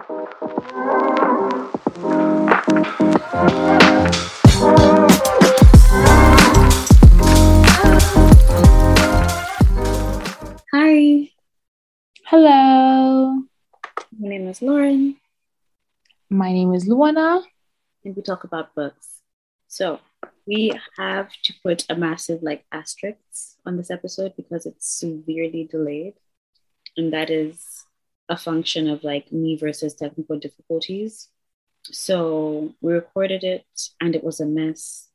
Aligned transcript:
Hi, 0.00 0.08
Hello, 12.24 13.42
my 14.18 14.28
name 14.28 14.48
is 14.48 14.62
Lauren, 14.62 15.16
my 16.30 16.50
name 16.50 16.72
is 16.72 16.88
Luana. 16.88 17.42
and 18.02 18.16
we 18.16 18.22
talk 18.22 18.44
about 18.44 18.74
books. 18.74 19.20
So 19.68 20.00
we 20.46 20.72
have 20.96 21.30
to 21.42 21.52
put 21.62 21.84
a 21.90 21.94
massive 21.94 22.42
like 22.42 22.64
asterisk 22.72 23.18
on 23.66 23.76
this 23.76 23.90
episode 23.90 24.32
because 24.34 24.64
it's 24.64 24.88
severely 24.88 25.68
delayed, 25.70 26.14
and 26.96 27.12
that 27.12 27.28
is 27.28 27.79
a 28.30 28.36
function 28.36 28.88
of 28.88 29.04
like 29.04 29.30
me 29.32 29.56
versus 29.56 29.94
technical 29.94 30.38
difficulties. 30.38 31.28
So 31.84 32.74
we 32.80 32.92
recorded 32.92 33.42
it, 33.42 33.66
and 34.00 34.14
it 34.14 34.22
was 34.22 34.40
a 34.40 34.46
mess. 34.46 35.08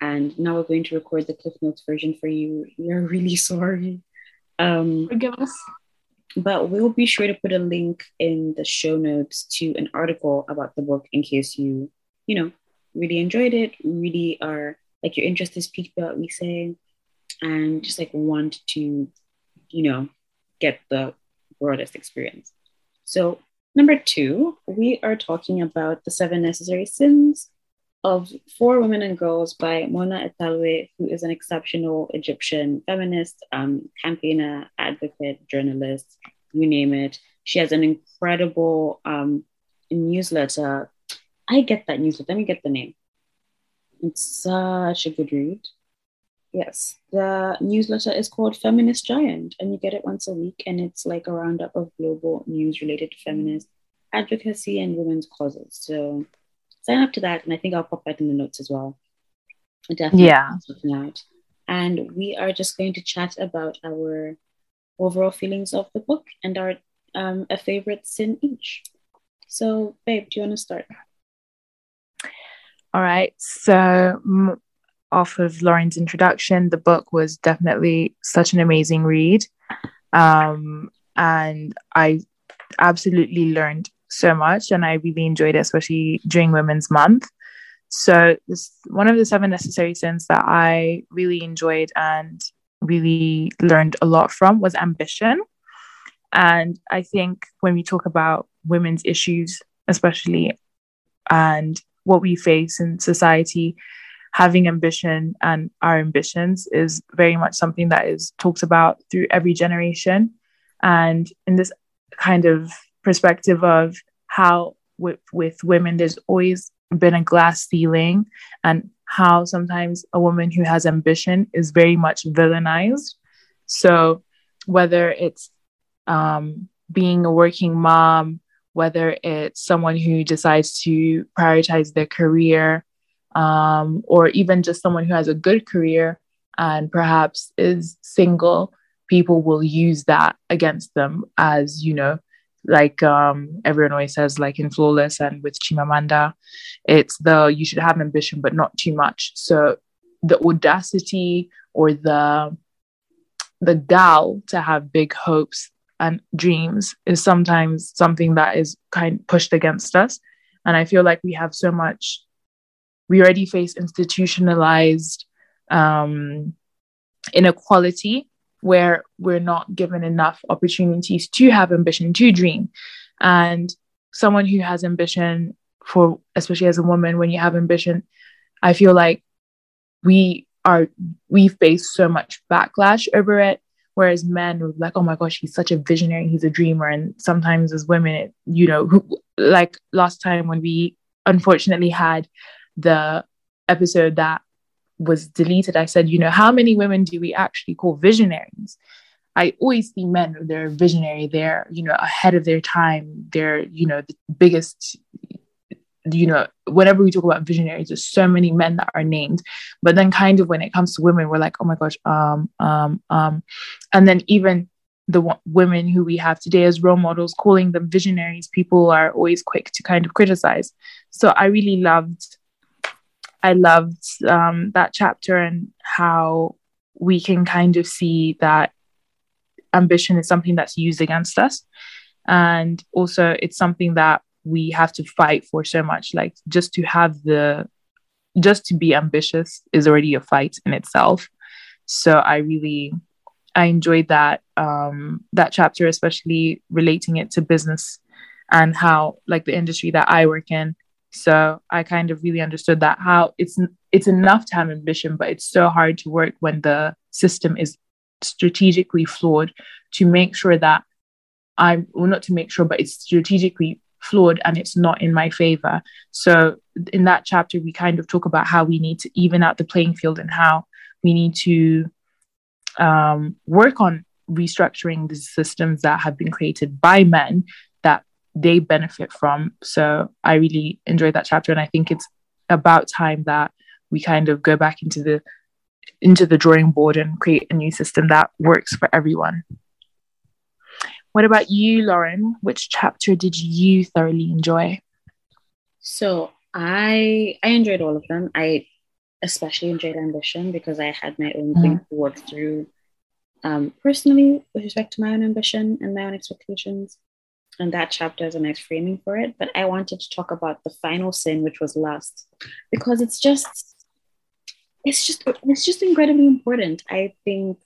And 0.00 0.36
now 0.38 0.56
we're 0.56 0.64
going 0.64 0.84
to 0.84 0.94
record 0.96 1.26
the 1.26 1.34
Cliff 1.34 1.54
Notes 1.60 1.82
version 1.86 2.16
for 2.18 2.26
you. 2.26 2.66
We 2.78 2.90
are 2.90 3.00
really 3.00 3.36
sorry. 3.50 4.00
Um, 4.58 5.08
Forgive 5.08 5.34
us. 5.34 5.52
but 6.36 6.70
we'll 6.70 6.90
be 6.90 7.06
sure 7.06 7.26
to 7.26 7.34
put 7.34 7.52
a 7.52 7.58
link 7.58 8.04
in 8.18 8.54
the 8.56 8.64
show 8.64 8.96
notes 8.96 9.44
to 9.58 9.74
an 9.76 9.90
article 9.92 10.46
about 10.48 10.74
the 10.74 10.82
book 10.82 11.06
in 11.12 11.22
case 11.22 11.58
you, 11.58 11.90
you 12.26 12.34
know, 12.36 12.52
really 12.94 13.18
enjoyed 13.18 13.52
it, 13.52 13.72
really 13.84 14.38
are 14.40 14.78
like 15.02 15.16
your 15.18 15.26
interest 15.26 15.56
is 15.56 15.66
piqued 15.66 15.94
by 15.96 16.04
what 16.04 16.18
we 16.18 16.28
say, 16.28 16.76
and 17.42 17.82
just 17.84 17.98
like 17.98 18.10
want 18.14 18.66
to, 18.68 19.08
you 19.68 19.82
know, 19.82 20.08
get 20.60 20.80
the 20.88 21.12
broadest 21.60 21.94
experience. 21.94 22.53
So, 23.04 23.38
number 23.74 23.98
two, 23.98 24.58
we 24.66 25.00
are 25.02 25.16
talking 25.16 25.60
about 25.60 26.04
The 26.04 26.10
Seven 26.10 26.42
Necessary 26.42 26.86
Sins 26.86 27.50
of 28.02 28.30
for 28.58 28.80
Women 28.80 29.02
and 29.02 29.16
Girls 29.16 29.54
by 29.54 29.86
Mona 29.86 30.28
Eltahawy, 30.28 30.90
who 30.98 31.08
is 31.08 31.22
an 31.22 31.30
exceptional 31.30 32.10
Egyptian 32.12 32.82
feminist, 32.86 33.44
um, 33.50 33.88
campaigner, 34.02 34.70
advocate, 34.78 35.46
journalist, 35.48 36.18
you 36.52 36.66
name 36.66 36.92
it. 36.92 37.18
She 37.44 37.58
has 37.58 37.72
an 37.72 37.82
incredible 37.82 39.00
um, 39.04 39.44
newsletter. 39.90 40.90
I 41.48 41.62
get 41.62 41.84
that 41.86 42.00
newsletter. 42.00 42.32
Let 42.32 42.38
me 42.38 42.44
get 42.44 42.62
the 42.62 42.70
name. 42.70 42.94
It's 44.02 44.22
such 44.22 45.06
a 45.06 45.10
good 45.10 45.32
read. 45.32 45.60
Yes, 46.54 47.00
the 47.10 47.58
newsletter 47.60 48.12
is 48.12 48.28
called 48.28 48.56
Feminist 48.56 49.04
Giant, 49.04 49.56
and 49.58 49.72
you 49.72 49.78
get 49.78 49.92
it 49.92 50.04
once 50.04 50.28
a 50.28 50.32
week, 50.32 50.62
and 50.66 50.80
it's 50.80 51.04
like 51.04 51.26
a 51.26 51.32
roundup 51.32 51.74
of 51.74 51.90
global 51.98 52.44
news 52.46 52.80
related 52.80 53.10
to 53.10 53.16
feminist 53.18 53.68
advocacy 54.12 54.80
and 54.80 54.96
women's 54.96 55.26
causes. 55.26 55.70
So 55.72 56.26
sign 56.82 57.02
up 57.02 57.12
to 57.14 57.20
that, 57.22 57.44
and 57.44 57.52
I 57.52 57.56
think 57.56 57.74
I'll 57.74 57.82
pop 57.82 58.04
that 58.04 58.20
in 58.20 58.28
the 58.28 58.34
notes 58.34 58.60
as 58.60 58.70
well. 58.70 58.96
Definitely 59.90 60.26
Yeah. 60.26 60.50
out. 60.94 61.24
And 61.66 62.12
we 62.16 62.36
are 62.36 62.52
just 62.52 62.76
going 62.76 62.92
to 62.94 63.02
chat 63.02 63.36
about 63.38 63.78
our 63.84 64.36
overall 64.98 65.32
feelings 65.32 65.74
of 65.74 65.90
the 65.92 66.00
book 66.00 66.26
and 66.44 66.56
our 66.56 66.74
um, 67.16 67.46
a 67.50 67.56
favorite 67.58 68.06
sin 68.06 68.38
each. 68.42 68.84
So, 69.48 69.96
babe, 70.06 70.28
do 70.30 70.40
you 70.40 70.46
want 70.46 70.52
to 70.52 70.62
start? 70.62 70.86
All 72.92 73.02
right. 73.02 73.34
So, 73.38 73.74
m- 74.24 74.60
off 75.14 75.38
of 75.38 75.62
Lauren's 75.62 75.96
introduction, 75.96 76.70
the 76.70 76.76
book 76.76 77.12
was 77.12 77.36
definitely 77.38 78.14
such 78.22 78.52
an 78.52 78.60
amazing 78.60 79.04
read. 79.04 79.44
Um, 80.12 80.90
and 81.16 81.74
I 81.94 82.20
absolutely 82.78 83.52
learned 83.52 83.90
so 84.08 84.34
much 84.34 84.70
and 84.70 84.84
I 84.84 84.94
really 84.94 85.26
enjoyed 85.26 85.54
it, 85.54 85.60
especially 85.60 86.20
during 86.26 86.52
Women's 86.52 86.90
Month. 86.90 87.28
So, 87.88 88.36
this 88.48 88.72
one 88.88 89.08
of 89.08 89.16
the 89.16 89.24
seven 89.24 89.50
necessary 89.50 89.94
sins 89.94 90.26
that 90.26 90.44
I 90.46 91.04
really 91.10 91.42
enjoyed 91.44 91.90
and 91.94 92.40
really 92.80 93.52
learned 93.62 93.96
a 94.02 94.06
lot 94.06 94.32
from 94.32 94.60
was 94.60 94.74
ambition. 94.74 95.40
And 96.32 96.78
I 96.90 97.02
think 97.02 97.46
when 97.60 97.74
we 97.74 97.84
talk 97.84 98.06
about 98.06 98.48
women's 98.66 99.02
issues, 99.04 99.62
especially, 99.86 100.58
and 101.30 101.80
what 102.02 102.20
we 102.20 102.34
face 102.34 102.80
in 102.80 102.98
society, 102.98 103.76
having 104.34 104.66
ambition 104.66 105.32
and 105.42 105.70
our 105.80 105.96
ambitions 105.96 106.66
is 106.72 107.00
very 107.12 107.36
much 107.36 107.54
something 107.54 107.90
that 107.90 108.08
is 108.08 108.32
talked 108.36 108.64
about 108.64 109.00
through 109.08 109.28
every 109.30 109.54
generation. 109.54 110.34
And 110.82 111.30
in 111.46 111.54
this 111.54 111.70
kind 112.18 112.44
of 112.44 112.72
perspective 113.04 113.62
of 113.62 113.96
how 114.26 114.74
with, 114.98 115.20
with 115.32 115.62
women, 115.62 115.98
there's 115.98 116.18
always 116.26 116.72
been 116.90 117.14
a 117.14 117.22
glass 117.22 117.68
ceiling, 117.68 118.26
and 118.64 118.90
how 119.04 119.44
sometimes 119.44 120.04
a 120.12 120.18
woman 120.20 120.50
who 120.50 120.64
has 120.64 120.84
ambition 120.84 121.46
is 121.52 121.70
very 121.70 121.96
much 121.96 122.24
villainized. 122.24 123.14
So, 123.66 124.24
whether 124.66 125.12
it's 125.12 125.50
um, 126.08 126.68
being 126.90 127.24
a 127.24 127.30
working 127.30 127.76
mom, 127.76 128.40
whether 128.72 129.16
it's 129.22 129.64
someone 129.64 129.96
who 129.96 130.24
decides 130.24 130.80
to 130.82 131.24
prioritize 131.38 131.94
their 131.94 132.06
career, 132.06 132.84
um, 133.34 134.02
or 134.06 134.28
even 134.28 134.62
just 134.62 134.82
someone 134.82 135.04
who 135.04 135.14
has 135.14 135.28
a 135.28 135.34
good 135.34 135.66
career 135.66 136.18
and 136.56 136.90
perhaps 136.90 137.52
is 137.58 137.96
single, 138.02 138.72
people 139.08 139.42
will 139.42 139.62
use 139.62 140.04
that 140.04 140.36
against 140.48 140.94
them 140.94 141.24
as, 141.36 141.84
you 141.84 141.94
know, 141.94 142.18
like 142.66 143.02
um, 143.02 143.60
everyone 143.64 143.92
always 143.92 144.14
says, 144.14 144.38
like 144.38 144.58
in 144.58 144.70
Flawless 144.70 145.20
and 145.20 145.42
with 145.42 145.58
Chimamanda, 145.58 146.32
it's 146.88 147.18
the 147.18 147.46
you 147.46 147.64
should 147.64 147.78
have 147.78 148.00
ambition, 148.00 148.40
but 148.40 148.54
not 148.54 148.76
too 148.76 148.94
much. 148.94 149.32
So 149.34 149.76
the 150.22 150.38
audacity 150.40 151.50
or 151.74 151.92
the 151.92 152.56
the 153.60 153.74
gall 153.74 154.42
to 154.48 154.60
have 154.60 154.92
big 154.92 155.12
hopes 155.14 155.70
and 156.00 156.20
dreams 156.34 156.94
is 157.06 157.22
sometimes 157.22 157.92
something 157.94 158.34
that 158.34 158.56
is 158.56 158.76
kind 158.90 159.20
of 159.20 159.26
pushed 159.26 159.52
against 159.52 159.94
us. 159.96 160.20
And 160.66 160.76
I 160.76 160.84
feel 160.84 161.02
like 161.02 161.20
we 161.22 161.34
have 161.34 161.54
so 161.54 161.70
much, 161.70 162.22
we 163.08 163.20
already 163.20 163.46
face 163.46 163.76
institutionalized 163.76 165.26
um, 165.70 166.54
inequality 167.32 168.28
where 168.60 169.04
we're 169.18 169.40
not 169.40 169.74
given 169.74 170.02
enough 170.04 170.40
opportunities 170.48 171.28
to 171.28 171.50
have 171.50 171.72
ambition, 171.72 172.12
to 172.14 172.32
dream. 172.32 172.70
And 173.20 173.74
someone 174.12 174.46
who 174.46 174.60
has 174.60 174.84
ambition, 174.84 175.56
for 175.84 176.20
especially 176.34 176.68
as 176.68 176.78
a 176.78 176.82
woman, 176.82 177.18
when 177.18 177.30
you 177.30 177.38
have 177.38 177.56
ambition, 177.56 178.04
I 178.62 178.72
feel 178.72 178.94
like 178.94 179.22
we 180.02 180.46
are, 180.64 180.88
we 181.28 181.48
face 181.48 181.92
so 181.92 182.08
much 182.08 182.42
backlash 182.50 183.06
over 183.12 183.38
it 183.38 183.60
whereas 183.94 184.24
men 184.24 184.58
were 184.58 184.74
like 184.76 184.92
oh 184.96 185.02
my 185.02 185.16
gosh 185.16 185.40
he's 185.40 185.54
such 185.54 185.70
a 185.70 185.78
visionary 185.78 186.28
he's 186.28 186.44
a 186.44 186.50
dreamer 186.50 186.88
and 186.88 187.14
sometimes 187.18 187.72
as 187.72 187.86
women 187.86 188.14
it, 188.14 188.34
you 188.46 188.66
know 188.66 188.86
who, 188.86 189.04
like 189.38 189.78
last 189.92 190.20
time 190.20 190.46
when 190.46 190.60
we 190.60 190.96
unfortunately 191.26 191.88
had 191.88 192.28
the 192.76 193.24
episode 193.68 194.16
that 194.16 194.42
was 194.98 195.26
deleted 195.28 195.76
i 195.76 195.84
said 195.84 196.08
you 196.08 196.18
know 196.18 196.30
how 196.30 196.52
many 196.52 196.76
women 196.76 197.04
do 197.04 197.20
we 197.20 197.34
actually 197.34 197.74
call 197.74 197.96
visionaries 197.96 198.78
i 199.34 199.54
always 199.58 199.92
see 199.92 200.04
men 200.04 200.36
they're 200.42 200.68
visionary 200.68 201.26
they're 201.26 201.66
you 201.70 201.82
know 201.82 201.96
ahead 201.98 202.34
of 202.34 202.44
their 202.44 202.60
time 202.60 203.26
they're 203.32 203.60
you 203.64 203.86
know 203.86 204.02
the 204.02 204.16
biggest 204.38 204.96
you 206.12 206.26
know, 206.26 206.46
whenever 206.66 207.02
we 207.02 207.10
talk 207.10 207.24
about 207.24 207.42
visionaries, 207.42 207.88
there's 207.88 208.04
so 208.04 208.28
many 208.28 208.52
men 208.52 208.76
that 208.76 208.90
are 208.94 209.04
named. 209.04 209.42
But 209.82 209.94
then 209.94 210.10
kind 210.10 210.40
of 210.40 210.48
when 210.48 210.62
it 210.62 210.72
comes 210.72 210.94
to 210.94 211.02
women, 211.02 211.28
we're 211.28 211.38
like, 211.38 211.56
oh 211.60 211.64
my 211.64 211.76
gosh, 211.76 211.96
um, 212.04 212.50
um, 212.60 213.02
um. 213.10 213.42
And 213.92 214.06
then 214.06 214.20
even 214.26 214.68
the 215.08 215.20
w- 215.20 215.40
women 215.46 215.88
who 215.88 216.04
we 216.04 216.16
have 216.18 216.40
today 216.40 216.64
as 216.64 216.82
role 216.82 216.96
models, 216.96 217.34
calling 217.34 217.72
them 217.72 217.88
visionaries, 217.88 218.48
people 218.48 218.90
are 218.90 219.12
always 219.12 219.42
quick 219.42 219.70
to 219.72 219.82
kind 219.82 220.04
of 220.04 220.14
criticize. 220.14 220.72
So 221.10 221.28
I 221.28 221.46
really 221.46 221.76
loved, 221.76 222.36
I 223.44 223.52
loved 223.52 224.02
um, 224.26 224.70
that 224.74 224.94
chapter 224.94 225.36
and 225.36 225.68
how 225.82 226.56
we 226.98 227.20
can 227.20 227.44
kind 227.44 227.76
of 227.76 227.86
see 227.86 228.38
that 228.40 228.72
ambition 229.74 230.16
is 230.18 230.26
something 230.26 230.54
that's 230.54 230.78
used 230.78 231.02
against 231.02 231.38
us. 231.38 231.62
And 232.26 232.82
also, 232.92 233.36
it's 233.42 233.58
something 233.58 233.94
that 233.94 234.22
we 234.44 234.70
have 234.70 234.92
to 234.92 235.04
fight 235.04 235.44
for 235.44 235.62
so 235.64 235.82
much 235.82 236.14
like 236.14 236.36
just 236.48 236.72
to 236.74 236.82
have 236.82 237.22
the 237.22 237.68
just 238.40 238.64
to 238.66 238.74
be 238.74 238.94
ambitious 238.94 239.62
is 239.72 239.88
already 239.88 240.14
a 240.14 240.20
fight 240.20 240.56
in 240.66 240.74
itself 240.74 241.28
so 241.86 242.12
i 242.18 242.36
really 242.36 242.92
i 243.54 243.64
enjoyed 243.64 244.08
that 244.08 244.42
um 244.56 245.24
that 245.32 245.50
chapter 245.50 245.86
especially 245.86 246.62
relating 246.70 247.16
it 247.16 247.30
to 247.30 247.40
business 247.40 247.98
and 248.50 248.76
how 248.76 249.16
like 249.26 249.46
the 249.46 249.56
industry 249.56 249.90
that 249.90 250.08
i 250.10 250.26
work 250.26 250.50
in 250.50 250.76
so 251.14 251.60
i 251.70 251.82
kind 251.82 252.10
of 252.10 252.22
really 252.22 252.40
understood 252.40 252.80
that 252.80 252.98
how 252.98 253.32
it's 253.38 253.58
it's 253.92 254.06
enough 254.06 254.44
to 254.44 254.54
have 254.54 254.70
ambition 254.70 255.16
but 255.16 255.28
it's 255.28 255.44
so 255.44 255.68
hard 255.68 255.98
to 255.98 256.10
work 256.10 256.34
when 256.40 256.60
the 256.60 256.94
system 257.10 257.56
is 257.56 257.76
strategically 258.22 259.04
flawed 259.04 259.52
to 259.92 260.06
make 260.06 260.34
sure 260.34 260.58
that 260.58 260.82
i'm 261.56 261.86
well 261.92 262.06
not 262.06 262.22
to 262.22 262.32
make 262.32 262.50
sure 262.50 262.64
but 262.64 262.80
it's 262.80 262.94
strategically 262.94 263.80
flawed 264.04 264.40
and 264.44 264.58
it's 264.58 264.76
not 264.76 265.00
in 265.00 265.12
my 265.12 265.30
favor. 265.30 265.82
So 266.10 266.56
in 266.92 267.04
that 267.04 267.24
chapter, 267.24 267.58
we 267.58 267.72
kind 267.72 267.98
of 267.98 268.06
talk 268.06 268.26
about 268.26 268.46
how 268.46 268.64
we 268.64 268.78
need 268.78 269.00
to 269.00 269.10
even 269.20 269.42
out 269.42 269.56
the 269.56 269.64
playing 269.64 269.94
field 269.94 270.18
and 270.18 270.30
how 270.30 270.66
we 271.02 271.14
need 271.14 271.34
to 271.36 271.86
um, 272.78 273.36
work 273.46 273.80
on 273.80 274.04
restructuring 274.30 275.08
the 275.08 275.16
systems 275.16 275.82
that 275.82 276.00
have 276.00 276.16
been 276.16 276.30
created 276.30 276.80
by 276.80 277.04
men 277.04 277.44
they 278.34 278.58
benefit 278.58 279.12
from. 279.12 279.52
So 279.62 280.10
I 280.22 280.34
really 280.34 280.80
enjoyed 280.86 281.14
that 281.14 281.26
chapter, 281.26 281.52
and 281.52 281.60
I 281.60 281.66
think 281.66 281.90
it's 281.90 282.06
about 282.48 282.88
time 282.88 283.24
that 283.24 283.52
we 283.90 284.00
kind 284.00 284.28
of 284.28 284.42
go 284.42 284.56
back 284.56 284.82
into 284.82 285.02
the 285.02 285.22
into 286.00 286.26
the 286.26 286.38
drawing 286.38 286.70
board 286.70 286.96
and 286.96 287.18
create 287.20 287.46
a 287.50 287.54
new 287.54 287.70
system 287.70 288.08
that 288.08 288.30
works 288.38 288.74
for 288.76 288.88
everyone. 288.92 289.42
What 291.12 291.24
about 291.24 291.50
you, 291.50 291.82
Lauren? 291.84 292.36
Which 292.40 292.68
chapter 292.68 293.14
did 293.14 293.38
you 293.40 293.84
thoroughly 293.84 294.30
enjoy? 294.30 294.80
So 295.80 296.32
I 296.52 297.38
I 297.42 297.48
enjoyed 297.50 297.80
all 297.80 297.96
of 297.96 298.04
them. 298.08 298.30
I 298.34 298.66
especially 299.22 299.70
enjoyed 299.70 299.96
ambition 299.96 300.52
because 300.52 300.78
I 300.80 300.90
had 300.90 301.18
my 301.18 301.32
own 301.36 301.54
mm. 301.54 301.62
thing 301.62 301.78
to 301.78 301.94
work 301.94 302.16
through 302.16 302.66
um, 303.42 303.72
personally 303.82 304.44
with 304.54 304.64
respect 304.64 304.94
to 304.94 305.02
my 305.02 305.10
own 305.10 305.22
ambition 305.22 305.78
and 305.80 305.94
my 305.94 306.04
own 306.04 306.14
expectations. 306.14 306.98
And 307.58 307.72
that 307.72 307.90
chapter 307.90 308.26
is 308.26 308.34
a 308.34 308.40
nice 308.40 308.58
framing 308.58 309.00
for 309.04 309.16
it. 309.16 309.34
But 309.38 309.50
I 309.54 309.64
wanted 309.66 310.00
to 310.00 310.10
talk 310.10 310.30
about 310.30 310.62
the 310.64 310.70
final 310.70 311.12
sin, 311.12 311.42
which 311.42 311.60
was 311.60 311.76
lust, 311.76 312.26
because 312.70 313.00
it's 313.00 313.20
just 313.20 313.74
it's 314.84 315.06
just 315.06 315.24
it's 315.44 315.64
just 315.64 315.82
incredibly 315.82 316.26
important. 316.26 316.82
I 316.88 317.14
think, 317.24 317.58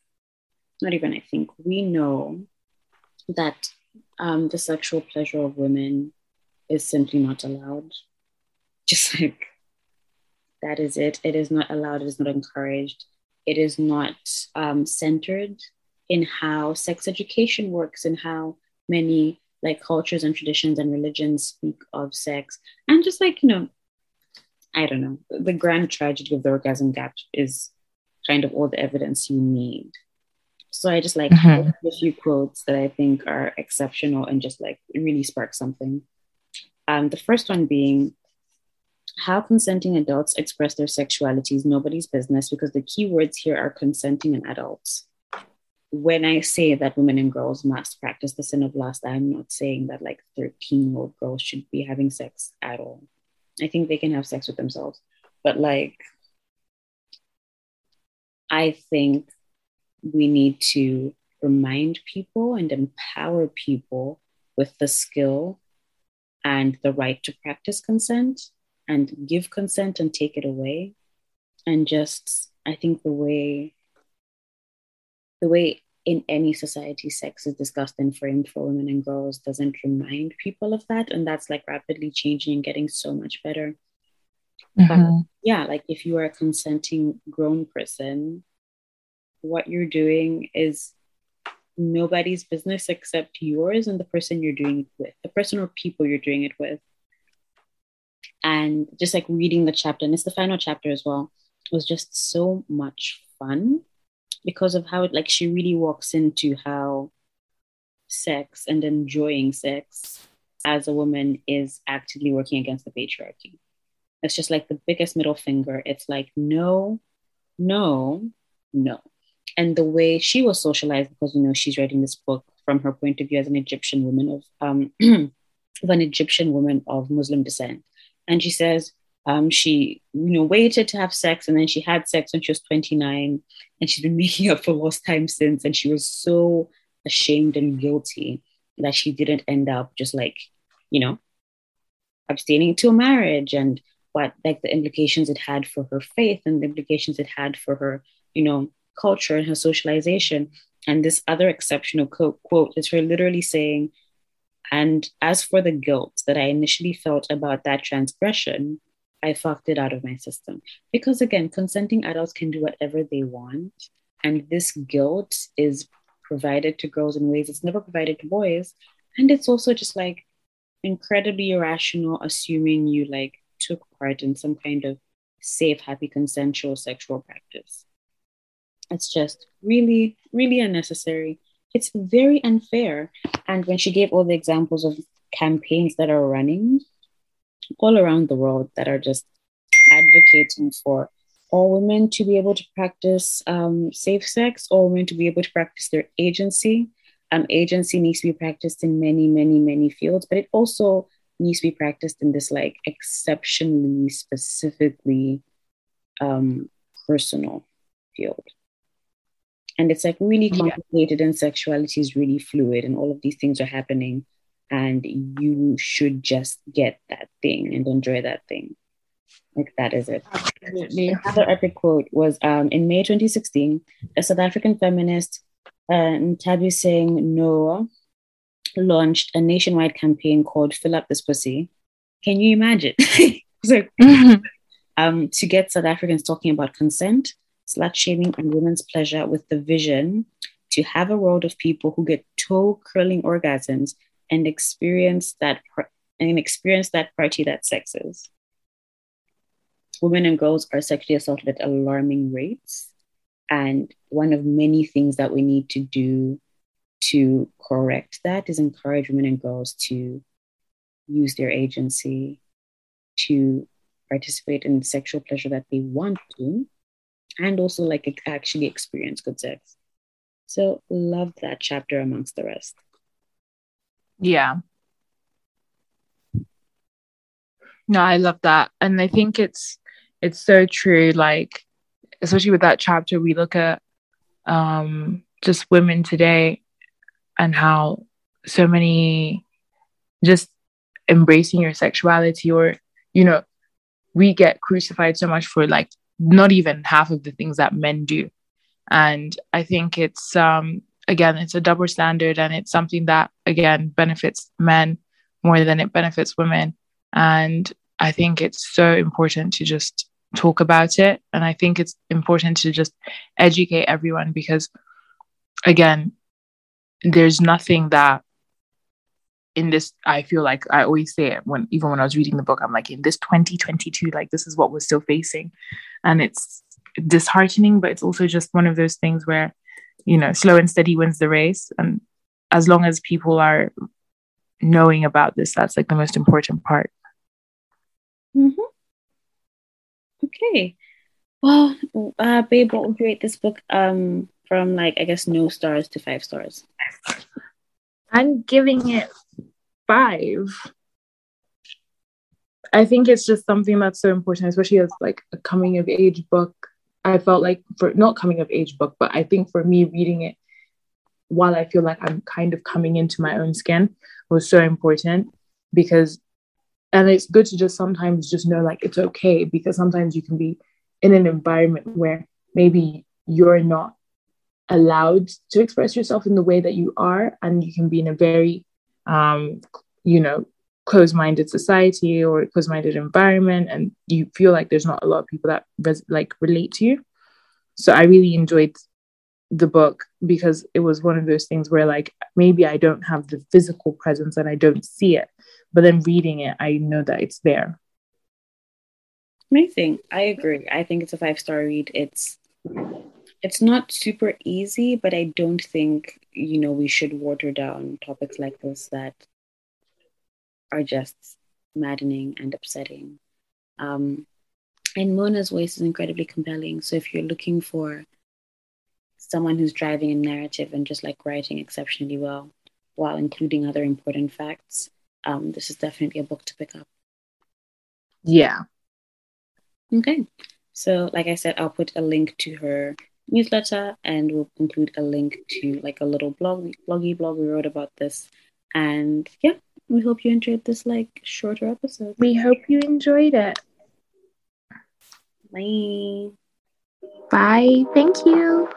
not 0.83 0.95
even 0.95 1.13
I 1.13 1.23
think, 1.31 1.51
we 1.63 1.83
know 1.83 2.43
that 3.29 3.71
um, 4.19 4.49
the 4.49 4.59
sexual 4.59 5.01
pleasure 5.01 5.41
of 5.41 5.57
women 5.57 6.13
is 6.69 6.85
simply 6.85 7.21
not 7.21 7.45
allowed. 7.45 7.93
Just 8.87 9.21
like 9.21 9.47
that 10.63 10.79
is 10.79 10.97
it. 10.97 11.21
It 11.25 11.35
is 11.35 11.51
not 11.51 11.71
allowed. 11.71 12.03
It 12.03 12.07
is 12.07 12.19
not 12.19 12.29
encouraged. 12.29 13.05
It 13.47 13.59
is 13.59 13.79
not 13.79 14.17
um, 14.55 14.87
centered 14.87 15.57
in 16.09 16.23
how 16.23 16.75
sex 16.75 17.07
education 17.09 17.71
works 17.71 18.05
and 18.05 18.19
how 18.19 18.57
many 18.89 19.41
like 19.63 19.83
cultures 19.83 20.25
and 20.25 20.35
traditions 20.35 20.79
and 20.79 20.93
religions 20.93 21.45
speak 21.45 21.81
of 21.93 22.15
sex. 22.15 22.59
And 22.87 23.03
just 23.05 23.21
like, 23.21 23.43
you 23.43 23.49
know, 23.49 23.69
I 24.75 24.87
don't 24.87 25.01
know, 25.01 25.19
the 25.31 25.53
grand 25.53 25.91
tragedy 25.91 26.35
of 26.35 26.43
the 26.43 26.51
orgasm 26.51 26.93
gap 26.93 27.15
is 27.33 27.71
kind 28.27 28.45
of 28.45 28.53
all 28.53 28.69
the 28.69 28.79
evidence 28.79 29.31
you 29.31 29.41
need. 29.41 29.91
So 30.71 30.91
I 30.91 31.01
just 31.01 31.17
like 31.17 31.33
mm-hmm. 31.33 31.71
a 31.87 31.91
few 31.93 32.13
quotes 32.13 32.63
that 32.65 32.77
I 32.77 32.89
think 32.89 33.27
are 33.27 33.53
exceptional 33.57 34.27
and 34.27 34.41
just 34.41 34.61
like 34.61 34.79
really 34.95 35.25
spark 35.25 35.55
something. 35.55 36.03
Um, 36.87 37.09
the 37.09 37.17
first 37.17 37.49
one 37.49 37.67
being 37.67 38.15
how 39.25 39.41
consenting 39.41 39.97
adults 39.97 40.35
express 40.37 40.75
their 40.75 40.87
sexuality 40.87 41.57
is 41.57 41.65
nobody's 41.65 42.07
business 42.07 42.51
because 42.51 42.71
the 42.73 42.83
key 42.83 43.07
words 43.07 43.39
here 43.39 43.57
are 43.57 43.71
consenting 43.71 44.35
and 44.35 44.47
adults. 44.47 45.08
When 45.91 46.25
I 46.25 46.41
say 46.41 46.75
that 46.75 46.97
women 46.99 47.19
and 47.19 47.33
girls 47.33 47.65
must 47.65 48.01
practice 48.01 48.35
the 48.35 48.43
sin 48.43 48.63
of 48.63 48.75
lust, 48.75 49.07
I'm 49.07 49.33
not 49.33 49.51
saying 49.51 49.87
that 49.87 50.03
like 50.03 50.21
13 50.37 50.91
year 50.91 50.99
old 50.99 51.17
girls 51.17 51.41
should 51.41 51.71
be 51.71 51.83
having 51.83 52.11
sex 52.11 52.53
at 52.61 52.81
all. 52.81 53.03
I 53.63 53.69
think 53.69 53.89
they 53.89 53.97
can 53.97 54.13
have 54.13 54.27
sex 54.27 54.47
with 54.49 54.57
themselves. 54.57 55.01
But 55.43 55.59
like, 55.59 55.99
I 58.51 58.77
think 58.91 59.31
we 60.03 60.29
need 60.29 60.61
to 60.73 61.15
remind 61.43 62.01
people 62.13 62.55
and 62.55 62.71
empower 62.73 63.47
people 63.49 64.21
with 64.57 64.77
the 64.79 64.89
skill 64.89 65.61
and 66.45 66.79
the 66.83 66.93
right 66.93 67.23
to 67.23 67.35
practice 67.43 67.81
consent 67.81 68.41
and 68.89 69.27
give 69.27 69.51
consent 69.51 70.01
and 70.01 70.13
take 70.13 70.37
it 70.37 70.45
away 70.45 70.95
and 71.67 71.87
just 71.87 72.51
i 72.67 72.75
think 72.75 73.03
the 73.03 73.13
way 73.13 73.75
the 75.41 75.49
way 75.49 75.83
in 76.05 76.25
any 76.29 76.53
society 76.53 77.11
sex 77.11 77.47
is 77.47 77.55
discussed 77.55 77.95
and 77.99 78.17
framed 78.17 78.49
for 78.49 78.67
women 78.67 78.89
and 78.89 79.05
girls 79.05 79.39
doesn't 79.39 79.77
remind 79.85 80.35
people 80.39 80.73
of 80.73 80.87
that 80.89 81.11
and 81.11 81.27
that's 81.27 81.51
like 81.51 81.65
rapidly 81.69 82.11
changing 82.11 82.55
and 82.55 82.65
getting 82.65 82.89
so 82.89 83.13
much 83.13 83.43
better. 83.43 83.77
Mm-hmm. 84.79 85.23
yeah 85.43 85.65
like 85.65 85.83
if 85.89 86.07
you 86.07 86.19
are 86.19 86.25
a 86.25 86.31
consenting 86.31 87.21
grown 87.29 87.67
person 87.67 88.45
what 89.41 89.67
you're 89.67 89.87
doing 89.87 90.51
is 90.55 90.93
nobody's 91.79 92.45
business 92.45 92.89
except 92.89 93.39
yours 93.41 93.87
and 93.87 93.99
the 93.99 94.05
person 94.05 94.43
you're 94.43 94.53
doing 94.53 94.81
it 94.81 94.87
with 94.99 95.15
the 95.23 95.29
person 95.29 95.59
or 95.59 95.69
people 95.69 96.05
you're 96.05 96.19
doing 96.19 96.43
it 96.43 96.53
with. 96.59 96.81
And 98.43 98.89
just 98.99 99.15
like 99.15 99.27
reading 99.29 99.65
the 99.65 99.73
chapter 99.73 100.05
and 100.05 100.13
it's 100.13 100.25
the 100.25 100.31
final 100.31 100.59
chapter 100.59 100.91
as 100.91 101.05
well 101.05 101.33
was 101.71 101.87
just 101.87 102.31
so 102.31 102.65
much 102.69 103.23
fun 103.39 103.83
because 104.45 104.75
of 104.75 104.87
how 104.87 105.03
it 105.03 105.13
like 105.13 105.29
she 105.29 105.49
really 105.49 105.75
walks 105.75 106.15
into 106.15 106.57
how 106.65 107.11
sex 108.09 108.65
and 108.67 108.85
enjoying 108.85 109.53
sex 109.53 110.27
as 110.65 110.89
a 110.89 110.93
woman 110.93 111.43
is 111.47 111.81
actively 111.87 112.33
working 112.33 112.59
against 112.61 112.85
the 112.85 112.91
patriarchy. 112.91 113.59
It's 114.23 114.35
just 114.35 114.51
like 114.51 114.69
the 114.69 114.81
biggest 114.87 115.17
middle 115.17 115.35
finger. 115.35 115.83
It's 115.85 116.09
like 116.09 116.31
no 116.37 117.01
no 117.59 118.31
no. 118.73 119.01
And 119.57 119.77
the 119.77 119.85
way 119.85 120.19
she 120.19 120.43
was 120.43 120.61
socialized 120.61 121.11
because 121.11 121.35
you 121.35 121.43
know 121.43 121.55
she's 121.55 121.79
writing 121.79 122.01
this 122.01 122.17
book 122.17 122.45
from 122.65 122.81
her 122.81 122.93
point 122.93 123.21
of 123.21 123.29
view 123.29 123.39
as 123.39 123.47
an 123.47 123.57
egyptian 123.57 124.05
woman 124.05 124.29
of 124.29 124.45
um 124.61 124.93
of 125.83 125.91
an 125.91 126.03
egyptian 126.03 126.53
woman 126.53 126.83
of 126.87 127.11
muslim 127.11 127.43
descent. 127.43 127.85
And 128.27 128.43
she 128.43 128.51
says 128.51 128.93
um, 129.29 129.51
she 129.51 130.03
you 130.15 130.31
know 130.31 130.43
waited 130.43 130.89
to 130.89 130.97
have 130.97 131.13
sex 131.13 131.47
and 131.47 131.57
then 131.59 131.67
she 131.67 131.83
had 131.83 132.09
sex 132.09 132.33
when 132.33 132.41
she 132.41 132.51
was 132.51 132.63
29 132.63 133.43
and 133.81 133.91
she's 133.91 134.03
been 134.03 134.17
making 134.25 134.51
up 134.51 134.65
for 134.65 134.73
lost 134.73 135.05
time 135.05 135.29
since. 135.29 135.65
And 135.65 135.77
she 135.77 135.93
was 135.93 136.09
so 136.09 136.71
ashamed 137.07 137.57
and 137.57 137.79
guilty 137.79 138.43
that 138.79 138.95
she 138.95 139.13
didn't 139.13 139.45
end 139.47 139.69
up 139.69 139.95
just 139.97 140.15
like 140.15 140.37
you 140.91 141.01
know 141.01 141.19
abstaining 142.29 142.75
to 142.77 142.89
a 142.89 142.93
marriage 142.93 143.53
and 143.53 143.81
what 144.13 144.33
like 144.45 144.63
the 144.63 144.73
implications 144.73 145.29
it 145.29 145.39
had 145.39 145.67
for 145.67 145.87
her 145.91 146.01
faith 146.01 146.41
and 146.47 146.63
the 146.63 146.67
implications 146.67 147.19
it 147.19 147.29
had 147.37 147.57
for 147.57 147.77
her 147.77 148.03
you 148.33 148.43
know 148.43 148.71
culture 148.99 149.37
and 149.37 149.47
her 149.47 149.55
socialization. 149.55 150.51
And 150.87 151.05
this 151.05 151.23
other 151.29 151.51
exceptional 151.51 152.07
quote, 152.07 152.43
quote 152.45 152.73
is 152.79 152.89
her 152.91 153.03
literally 153.03 153.43
saying 153.43 153.93
and 154.71 155.09
as 155.21 155.43
for 155.43 155.61
the 155.61 155.71
guilt 155.71 156.23
that 156.27 156.39
I 156.39 156.45
initially 156.45 156.93
felt 156.93 157.27
about 157.31 157.65
that 157.65 157.85
transgression, 157.85 158.81
I 159.23 159.35
fucked 159.35 159.69
it 159.69 159.79
out 159.79 159.93
of 159.93 160.05
my 160.05 160.17
system. 160.17 160.63
Because 160.93 161.21
again, 161.21 161.49
consenting 161.49 162.05
adults 162.05 162.33
can 162.33 162.51
do 162.51 162.61
whatever 162.61 163.03
they 163.03 163.23
want. 163.23 163.73
And 164.23 164.49
this 164.51 164.73
guilt 164.73 165.37
is 165.57 165.89
provided 166.23 166.79
to 166.79 166.89
girls 166.89 167.17
in 167.17 167.29
ways 167.29 167.49
it's 167.49 167.65
never 167.65 167.81
provided 167.81 168.19
to 168.21 168.27
boys. 168.27 168.75
And 169.17 169.31
it's 169.31 169.49
also 169.49 169.75
just 169.75 169.97
like 169.97 170.27
incredibly 170.83 171.53
irrational, 171.53 172.21
assuming 172.23 172.87
you 172.87 173.07
like 173.07 173.35
took 173.59 173.85
part 173.99 174.23
in 174.23 174.37
some 174.37 174.55
kind 174.55 174.85
of 174.85 174.99
safe, 175.41 175.81
happy, 175.81 176.09
consensual 176.09 176.77
sexual 176.77 177.21
practice. 177.21 177.85
It's 178.91 179.13
just 179.13 179.47
really, 179.63 180.17
really 180.33 180.61
unnecessary 180.61 181.41
it's 181.75 181.91
very 181.95 182.43
unfair. 182.45 183.13
And 183.47 183.65
when 183.67 183.79
she 183.79 183.93
gave 183.93 184.13
all 184.13 184.25
the 184.25 184.35
examples 184.35 184.85
of 184.85 184.99
campaigns 185.33 185.97
that 185.97 186.11
are 186.11 186.27
running 186.27 186.81
all 187.79 187.99
around 187.99 188.29
the 188.29 188.35
world 188.35 188.71
that 188.77 188.89
are 188.89 188.99
just 188.99 189.27
advocating 189.93 190.71
for 190.83 191.11
all 191.51 191.81
women 191.81 192.11
to 192.11 192.25
be 192.25 192.37
able 192.37 192.55
to 192.55 192.65
practice 192.75 193.43
um, 193.47 193.93
safe 193.93 194.27
sex, 194.27 194.67
all 194.71 194.89
women 194.89 195.07
to 195.07 195.15
be 195.15 195.27
able 195.27 195.43
to 195.43 195.53
practice 195.53 195.89
their 195.89 196.09
agency. 196.19 196.89
Um, 197.31 197.47
agency 197.51 198.01
needs 198.01 198.21
to 198.21 198.29
be 198.29 198.33
practiced 198.33 198.83
in 198.83 199.01
many, 199.01 199.27
many, 199.27 199.59
many 199.59 199.91
fields, 199.91 200.27
but 200.27 200.39
it 200.39 200.49
also 200.53 201.09
needs 201.39 201.61
to 201.61 201.69
be 201.69 201.73
practiced 201.73 202.17
in 202.21 202.33
this 202.33 202.51
like 202.51 202.77
exceptionally, 202.85 204.09
specifically 204.09 205.43
um, 206.21 206.69
personal 207.07 207.67
field 208.17 208.45
and 209.79 209.93
it's 209.93 210.05
like 210.05 210.17
really 210.21 210.51
complicated 210.51 211.21
yeah. 211.21 211.27
and 211.27 211.39
sexuality 211.39 212.01
is 212.01 212.17
really 212.17 212.39
fluid 212.39 212.85
and 212.85 212.97
all 212.97 213.13
of 213.13 213.21
these 213.23 213.37
things 213.37 213.61
are 213.61 213.67
happening 213.67 214.27
and 214.71 215.05
you 215.41 215.77
should 215.79 216.23
just 216.23 216.61
get 216.73 217.01
that 217.09 217.29
thing 217.43 217.75
and 217.75 217.87
enjoy 217.87 218.23
that 218.23 218.43
thing 218.49 218.77
like 219.57 219.73
that 219.77 219.93
is 219.93 220.09
it 220.09 220.25
Absolutely. 220.33 221.09
another 221.09 221.49
epic 221.49 221.75
quote 221.75 222.09
was 222.13 222.39
um, 222.43 222.69
in 222.69 222.89
may 222.89 223.03
2016 223.03 223.81
a 224.17 224.23
south 224.23 224.39
african 224.39 224.77
feminist 224.79 225.41
uh, 225.91 226.19
Singh 226.69 227.35
Noor 227.35 227.87
launched 228.77 229.35
a 229.35 229.41
nationwide 229.41 229.95
campaign 229.95 230.45
called 230.45 230.75
fill 230.75 230.95
up 230.95 231.09
this 231.09 231.21
pussy 231.21 231.69
can 232.23 232.41
you 232.41 232.53
imagine 232.53 232.95
so, 233.65 233.83
mm-hmm. 234.01 234.35
um, 234.97 235.29
to 235.29 235.47
get 235.47 235.73
south 235.73 235.85
africans 235.85 236.23
talking 236.23 236.53
about 236.53 236.75
consent 236.75 237.35
slut 237.67 237.95
shaming 237.95 238.35
and 238.39 238.55
women's 238.55 238.83
pleasure 238.83 239.27
with 239.27 239.49
the 239.49 239.59
vision 239.59 240.27
to 240.71 240.83
have 240.83 241.11
a 241.11 241.17
world 241.17 241.45
of 241.45 241.59
people 241.59 241.93
who 241.93 242.05
get 242.05 242.25
toe 242.37 242.81
curling 242.85 243.23
orgasms 243.23 243.95
and 244.31 244.47
experience 244.47 245.35
that 245.41 245.61
and 246.21 246.39
experience 246.39 246.91
that 246.91 247.17
party 247.17 247.45
that 247.45 247.65
sexes. 247.65 248.29
Women 250.03 250.27
and 250.27 250.39
girls 250.39 250.69
are 250.73 250.81
sexually 250.81 251.17
assaulted 251.17 251.49
at 251.49 251.65
alarming 251.65 252.33
rates. 252.33 252.93
And 253.51 253.93
one 254.11 254.33
of 254.33 254.45
many 254.45 254.85
things 254.85 255.17
that 255.17 255.33
we 255.33 255.43
need 255.43 255.71
to 255.71 255.81
do 255.81 256.41
to 257.01 257.51
correct 257.61 258.21
that 258.25 258.49
is 258.49 258.59
encourage 258.59 259.09
women 259.09 259.25
and 259.25 259.41
girls 259.41 259.73
to 259.75 260.23
use 261.07 261.35
their 261.37 261.51
agency 261.51 262.41
to 263.17 263.67
participate 264.09 264.65
in 264.65 264.83
sexual 264.83 265.21
pleasure 265.21 265.49
that 265.49 265.67
they 265.71 265.81
want 265.81 266.19
to 266.37 266.67
and 267.39 267.61
also 267.61 267.83
like 267.83 268.21
actually 268.27 268.67
experience 268.67 269.21
good 269.21 269.39
sex 269.39 269.77
so 270.47 270.83
love 270.91 271.33
that 271.41 271.61
chapter 271.61 272.01
amongst 272.01 272.37
the 272.37 272.45
rest 272.45 272.75
yeah. 274.21 274.57
No 277.87 278.01
i 278.01 278.17
love 278.19 278.39
that. 278.43 278.71
And 278.81 279.01
i 279.01 279.09
think 279.09 279.39
it's 279.39 279.79
it's 280.21 280.41
so 280.41 280.67
true 280.67 281.13
like 281.13 281.65
especially 282.21 282.51
with 282.51 282.61
that 282.63 282.79
chapter 282.79 283.21
we 283.21 283.35
look 283.35 283.55
at 283.57 283.81
um 284.47 285.23
just 285.43 285.71
women 285.71 286.03
today 286.03 286.63
and 287.39 287.55
how 287.55 288.05
so 288.47 288.67
many 288.67 289.45
just 290.25 290.51
embracing 291.09 291.61
your 291.61 291.75
sexuality 291.75 292.51
or 292.51 292.75
you 293.13 293.25
know 293.25 293.43
we 294.15 294.35
get 294.35 294.61
crucified 294.61 295.17
so 295.17 295.27
much 295.27 295.47
for 295.47 295.67
like 295.67 295.91
not 296.19 296.51
even 296.51 296.83
half 296.85 297.11
of 297.11 297.23
the 297.23 297.31
things 297.31 297.59
that 297.59 297.75
men 297.75 298.05
do. 298.05 298.29
And 298.91 299.37
i 299.53 299.63
think 299.63 299.99
it's 299.99 300.35
um 300.35 300.83
again 301.09 301.39
it's 301.39 301.55
a 301.55 301.61
double 301.61 301.89
standard 301.89 302.39
and 302.39 302.55
it's 302.55 302.71
something 302.71 303.07
that 303.07 303.31
again 303.47 303.89
benefits 303.89 304.51
men 304.59 304.99
more 305.43 305.65
than 305.65 305.81
it 305.81 305.93
benefits 305.93 306.37
women. 306.37 306.77
And 307.13 307.73
i 307.99 308.13
think 308.13 308.41
it's 308.41 308.73
so 308.73 308.95
important 308.95 309.55
to 309.55 309.65
just 309.65 310.09
talk 310.37 310.61
about 310.61 310.99
it. 310.99 311.21
And 311.33 311.43
i 311.45 311.55
think 311.55 311.81
it's 311.81 311.97
important 312.11 312.59
to 312.59 312.71
just 312.71 312.93
educate 313.39 313.87
everyone 313.87 314.33
because 314.33 314.69
again 315.67 316.13
there's 317.03 317.41
nothing 317.41 317.89
that 317.89 318.23
in 319.55 319.71
this 319.71 319.93
i 320.07 320.23
feel 320.23 320.43
like 320.43 320.65
i 320.71 320.83
always 320.83 321.15
say 321.15 321.33
it 321.33 321.41
when 321.45 321.67
even 321.71 321.91
when 321.91 322.01
i 322.01 322.05
was 322.05 322.17
reading 322.17 322.37
the 322.37 322.43
book 322.43 322.61
i'm 322.63 322.73
like 322.73 322.91
in 322.91 323.03
this 323.03 323.17
2022 323.19 324.11
like 324.13 324.31
this 324.31 324.47
is 324.47 324.57
what 324.57 324.71
we're 324.71 324.81
still 324.81 325.01
facing. 325.01 325.51
And 326.05 326.21
it's 326.23 326.63
disheartening 327.07 327.81
but 327.81 327.91
it's 327.91 328.03
also 328.03 328.27
just 328.27 328.53
one 328.53 328.67
of 328.67 328.77
those 328.77 328.97
things 328.97 329.27
where 329.27 329.55
you 330.09 330.19
know 330.19 330.33
slow 330.33 330.57
and 330.57 330.71
steady 330.71 330.97
wins 330.97 331.19
the 331.19 331.29
race 331.29 331.71
and 331.79 332.01
as 332.51 332.69
long 332.69 332.85
as 332.85 333.01
people 333.01 333.39
are 333.39 333.73
knowing 334.61 335.05
about 335.05 335.37
this 335.37 335.55
that's 335.55 335.77
like 335.77 335.89
the 335.89 335.95
most 335.95 336.17
important 336.17 336.65
part 336.65 336.91
mm-hmm. 338.37 338.69
okay 340.25 340.77
well 341.43 341.77
uh 342.19 342.43
babe 342.43 342.73
what 342.73 342.89
would 342.89 342.99
you 342.99 343.07
rate 343.07 343.21
this 343.21 343.37
book 343.37 343.61
um 343.71 344.29
from 344.49 344.75
like 344.75 344.95
i 344.99 345.05
guess 345.05 345.27
no 345.27 345.49
stars 345.49 345.89
to 345.89 345.99
five 345.99 346.25
stars 346.25 346.65
i'm 348.11 348.43
giving 348.43 348.89
it 348.91 349.09
five. 349.89 350.55
I 352.73 352.85
think 352.85 353.09
it's 353.09 353.27
just 353.27 353.47
something 353.47 353.81
that's 353.81 354.01
so 354.01 354.11
important, 354.11 354.51
especially 354.51 354.79
as 354.79 354.91
like 355.01 355.23
a 355.33 355.39
coming 355.39 355.79
of 355.79 355.89
age 355.89 356.23
book. 356.31 356.55
I 357.05 357.19
felt 357.19 357.43
like 357.43 357.63
for 357.79 357.93
not 357.95 358.17
coming 358.17 358.41
of 358.41 358.51
age 358.51 358.77
book, 358.77 358.97
but 358.99 359.15
I 359.15 359.23
think 359.23 359.51
for 359.51 359.63
me 359.65 359.85
reading 359.85 360.23
it 360.23 360.37
while 361.29 361.55
I 361.55 361.67
feel 361.67 361.83
like 361.83 361.99
I'm 362.01 362.23
kind 362.23 362.55
of 362.55 362.65
coming 362.65 362.97
into 362.97 363.23
my 363.23 363.39
own 363.39 363.55
skin 363.55 363.95
was 364.31 364.49
so 364.49 364.63
important 364.63 365.35
because 365.73 366.21
and 366.93 367.09
it's 367.09 367.27
good 367.27 367.45
to 367.47 367.57
just 367.57 367.77
sometimes 367.77 368.31
just 368.31 368.49
know 368.49 368.63
like 368.63 368.79
it's 368.83 368.97
okay 368.97 369.45
because 369.45 369.77
sometimes 369.77 370.17
you 370.17 370.23
can 370.23 370.39
be 370.39 370.59
in 371.03 371.13
an 371.13 371.27
environment 371.27 371.97
where 371.97 372.27
maybe 372.55 373.05
you're 373.27 373.61
not 373.61 373.95
allowed 374.71 375.29
to 375.51 375.61
express 375.61 375.95
yourself 375.97 376.27
in 376.27 376.35
the 376.35 376.43
way 376.43 376.61
that 376.61 376.75
you 376.75 376.95
are 376.97 377.37
and 377.43 377.63
you 377.63 377.75
can 377.75 377.89
be 377.91 378.01
in 378.01 378.09
a 378.09 378.15
very 378.15 378.65
um, 379.07 379.61
you 380.05 380.21
know, 380.21 380.47
closed-minded 380.89 381.51
society 381.51 382.25
or 382.25 382.41
a 382.41 382.47
closed-minded 382.47 382.97
environment, 382.97 383.69
and 383.71 383.93
you 384.07 384.31
feel 384.35 384.53
like 384.53 384.71
there's 384.71 384.87
not 384.87 385.03
a 385.03 385.07
lot 385.07 385.19
of 385.21 385.27
people 385.27 385.49
that 385.49 385.65
res- 385.87 386.05
like 386.09 386.35
relate 386.41 386.73
to 386.73 386.85
you. 386.87 387.05
So 387.75 387.93
I 387.93 388.05
really 388.05 388.35
enjoyed 388.35 388.75
the 389.51 389.67
book 389.67 390.05
because 390.25 390.67
it 390.73 390.81
was 390.81 391.03
one 391.03 391.19
of 391.19 391.27
those 391.27 391.47
things 391.47 391.71
where 391.71 391.87
like 391.87 392.13
maybe 392.37 392.67
I 392.67 392.79
don't 392.79 393.03
have 393.03 393.29
the 393.29 393.45
physical 393.53 393.93
presence 393.93 394.37
and 394.37 394.49
I 394.49 394.55
don't 394.55 394.85
see 394.85 395.17
it, 395.17 395.29
but 395.73 395.83
then 395.83 396.01
reading 396.01 396.41
it, 396.41 396.57
I 396.59 396.79
know 396.79 397.03
that 397.03 397.21
it's 397.21 397.41
there. 397.41 397.79
Amazing. 399.51 399.99
I 400.11 400.23
agree. 400.23 400.67
I 400.71 400.85
think 400.85 401.03
it's 401.03 401.13
a 401.13 401.19
five 401.19 401.39
star 401.39 401.59
read. 401.59 401.91
It's 401.95 402.39
it's 403.43 403.61
not 403.63 403.93
super 403.93 404.35
easy, 404.45 404.97
but 404.97 405.15
I 405.15 405.33
don't 405.37 405.63
think, 405.63 406.19
you 406.33 406.59
know, 406.59 406.73
we 406.73 406.89
should 406.89 407.13
water 407.13 407.53
down 407.53 407.99
topics 408.05 408.39
like 408.39 408.59
this 408.61 408.89
that 408.89 409.15
are 410.71 410.83
just 410.83 411.17
maddening 411.75 412.37
and 412.39 412.55
upsetting. 412.55 413.19
Um, 413.79 414.27
and 414.97 415.17
Mona's 415.17 415.51
voice 415.51 415.77
is 415.77 415.83
incredibly 415.83 416.25
compelling. 416.25 416.81
So 416.81 416.97
if 416.97 417.13
you're 417.13 417.23
looking 417.23 417.61
for 417.61 418.05
someone 419.17 419.59
who's 419.59 419.73
driving 419.73 420.11
a 420.11 420.15
narrative 420.15 420.73
and 420.73 420.87
just 420.87 421.05
like 421.05 421.25
writing 421.25 421.59
exceptionally 421.59 422.17
well 422.17 422.51
while 422.95 423.17
including 423.17 423.67
other 423.67 423.85
important 423.85 424.33
facts, 424.33 424.91
um, 425.25 425.53
this 425.53 425.71
is 425.71 425.77
definitely 425.77 426.21
a 426.21 426.25
book 426.25 426.45
to 426.47 426.57
pick 426.57 426.75
up. 426.75 426.87
Yeah. 428.25 428.63
Okay. 429.93 430.27
So, 430.73 431.11
like 431.13 431.27
I 431.27 431.35
said, 431.35 431.55
I'll 431.59 431.71
put 431.71 431.93
a 431.97 432.01
link 432.01 432.37
to 432.39 432.57
her 432.57 432.97
newsletter 433.31 433.97
and 434.05 434.33
we'll 434.33 434.51
include 434.57 434.93
a 434.97 435.03
link 435.03 435.39
to 435.49 435.81
like 435.83 436.01
a 436.01 436.05
little 436.05 436.31
blog 436.31 436.73
bloggy 436.89 437.17
blog 437.17 437.37
we 437.37 437.47
wrote 437.47 437.67
about 437.67 437.93
this 437.99 438.29
and 438.75 439.29
yeah 439.43 439.53
we 439.89 440.03
hope 440.03 440.25
you 440.25 440.33
enjoyed 440.33 440.65
this 440.65 440.85
like 440.85 441.21
shorter 441.25 441.69
episode. 441.69 442.15
We 442.19 442.35
hope 442.35 442.59
you 442.69 442.81
enjoyed 442.81 443.35
it. 443.35 443.59
Bye. 445.53 446.31
Bye. 447.31 447.85
Thank 447.95 448.27
you. 448.27 448.69